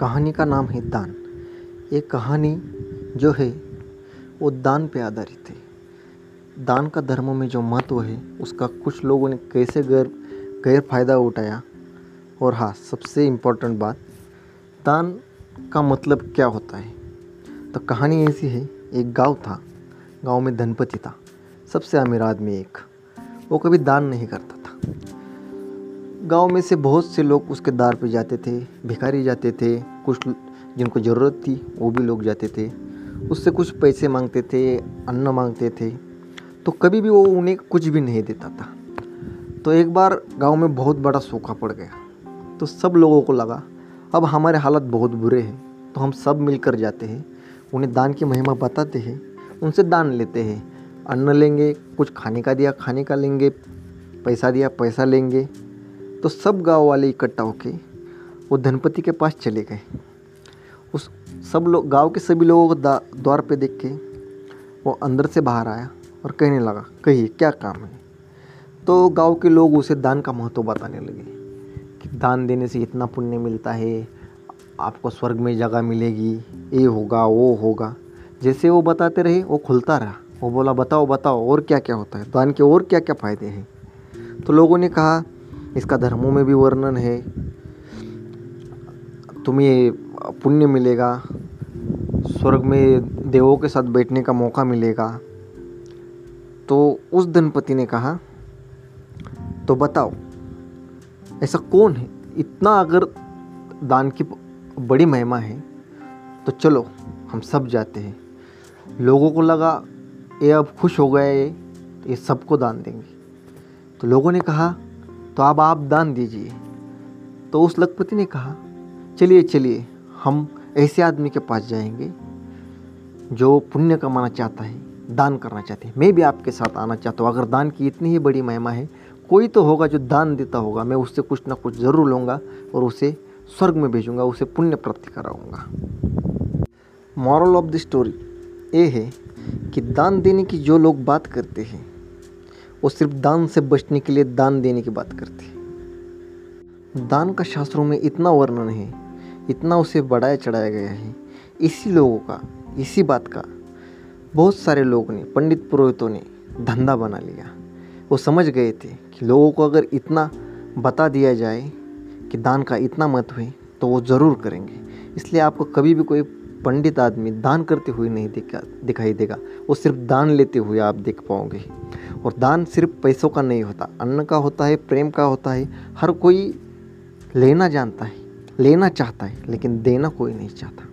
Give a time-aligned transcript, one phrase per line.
[0.00, 1.16] कहानी का नाम है दान।
[1.92, 2.62] ये कहानी
[3.16, 3.62] जो है,
[4.40, 5.56] वो दान पे आधारित है।
[6.64, 10.10] दान का धर्मों में जो महत्व है, उसका कुछ लोगों ने कैसे गैर
[10.64, 11.62] गैर फ़ायदा उठाया?
[12.42, 13.96] और हाँ सबसे इम्पोर्टेंट बात,
[14.86, 15.20] दान
[15.72, 16.94] का मतलब क्या होता है?
[17.72, 19.62] तो कहानी ऐसी है, एक गाँव था,
[20.24, 21.16] गाँव में धनपति था।
[21.72, 22.78] सबसे अमीर आदमी एक।
[23.48, 24.80] वो कभी दान नहीं करता था।
[26.20, 30.26] गाँव में से बहुत से लोग उसके दार पे जाते थे, भिखारी जाते थे, कुछ
[30.76, 32.68] जिनको ज़रूरत थी, वो भी लोग जाते थे।
[33.28, 35.90] उससे कुछ पैसे मांगते थे, अन्न मांगते थे
[36.66, 38.68] तो कभी भी वो उन्हें कुछ भी नहीं देता था।
[39.64, 43.62] तो एक बार गाँव में बहुत बड़ा सूखा पड़ गया तो सब लोगों को लगा,
[44.14, 47.24] अब हमारे हालत बहुत बुरे हैं तो हम सब मिलकर जाते हैं,
[47.74, 49.20] उन्हें दान की महिमा बताते हैं,
[49.62, 50.62] उनसे दान लेते हैं।
[51.06, 53.48] अन्न लेंगे, कुछ खाने का दिया, खाने का लेंगे,
[54.24, 55.48] पैसा दिया, पैसा लेंगे।
[56.22, 57.70] तो सब गाँव वाले इकट्ठा होके
[58.50, 59.80] वो धनपति के पास चले गए।
[60.94, 61.10] उस
[61.52, 63.88] सब लोग, गाँव के सभी लोगों को द्वार पे देख के
[64.84, 65.90] वो अंदर से बाहर आया
[66.24, 68.00] और कहने लगा, कहिए, क्या काम है?
[68.86, 71.24] तो गाँव के लोग उसे दान का महत्व बताने लगे
[72.00, 74.08] कि दान देने से इतना पुण्य मिलता है,
[74.80, 76.32] आपको स्वर्ग में जगह मिलेगी,
[76.72, 77.94] ये होगा, वो होगा।
[78.42, 82.18] जैसे वो बताते रहे, वो खुलता रहा। वो बोला, बताओ बताओ, और क्या क्या होता
[82.18, 82.24] है?
[82.24, 83.68] दान के और क्या क्या फ़ायदे हैं?
[84.46, 85.22] तो लोगों ने कहा
[85.76, 87.20] इसका धर्मों में भी वर्णन है।
[89.42, 89.92] तुम्हें
[90.42, 91.22] पुण्य मिलेगा।
[92.30, 95.08] स्वर्ग में देवों के साथ बैठने का मौका मिलेगा।
[96.68, 98.18] तो उस दंपति ने कहा
[99.68, 100.12] तो बताओ,
[101.42, 102.08] ऐसा कौन है?
[102.36, 103.04] इतना अगर
[103.84, 104.24] दान की
[104.78, 105.62] बड़ी महिमा है
[106.46, 106.86] तो चलो,
[107.32, 108.16] हम सब जाते हैं।
[109.00, 109.82] लोगों को लगा,
[110.42, 113.06] ये अब खुश हो गए, ये सबको दान देंगे।
[114.00, 114.74] तो लोगों ने कहा
[115.40, 116.52] तो अब आप दान दीजिए।
[117.52, 118.56] तो उस लखपति ने कहा,
[119.18, 119.86] चलिए चलिए,
[120.24, 122.12] हम ऐसे आदमी के पास जाएँगे,
[123.32, 124.82] जो पुण्य कमाना चाहता है,
[125.16, 128.08] दान करना चाहते हैं। मैं भी आपके साथ आना चाहता हूँ। अगर दान की इतनी
[128.08, 128.88] ही बड़ी महिमा है,
[129.30, 132.40] कोई तो होगा जो दान देता होगा। मैं उससे कुछ ना कुछ ज़रूर लूँगा
[132.74, 133.16] और उसे
[133.58, 135.70] स्वर्ग में भेजूँगा, उसे पुण्य प्राप्ति कराऊँगा।
[137.18, 138.14] मॉरल ऑफ़ द स्टोरी
[138.74, 139.12] ये है
[139.74, 141.89] कि दान देने की जो लोग बात करते हैं
[142.84, 145.44] वो सिर्फ़ दान से बचने के लिए दान देने की बात करते
[147.06, 148.92] दान का शास्त्रों में इतना वर्णन है,
[149.50, 151.14] इतना उसे बढ़ाया चढ़ाया गया है।
[151.60, 152.40] इसी लोगों का,
[152.78, 153.42] इसी बात का
[154.34, 156.22] बहुत सारे लोगों ने, पंडित पुरोहितों ने
[156.60, 157.50] धंधा बना लिया।
[158.10, 160.30] वो समझ गए थे कि लोगों को अगर इतना
[160.78, 161.60] बता दिया जाए
[162.30, 164.80] कि दान का इतना महत्व है तो वो ज़रूर करेंगे।
[165.16, 166.22] इसलिए आपको कभी भी कोई
[166.64, 169.36] पंडित आदमी दान करते हुए नहीं दिखा, दिखाई देगा।
[169.68, 171.64] वो सिर्फ़ दान लेते हुए आप देख पाओगे।
[172.24, 175.68] और दान सिर्फ़ पैसों का नहीं होता, अन्न का होता है, प्रेम का होता है,
[175.96, 176.60] हर कोई
[177.36, 178.12] लेना जानता है,
[178.60, 180.84] लेना चाहता है, लेकिन देना कोई नहीं चाहता।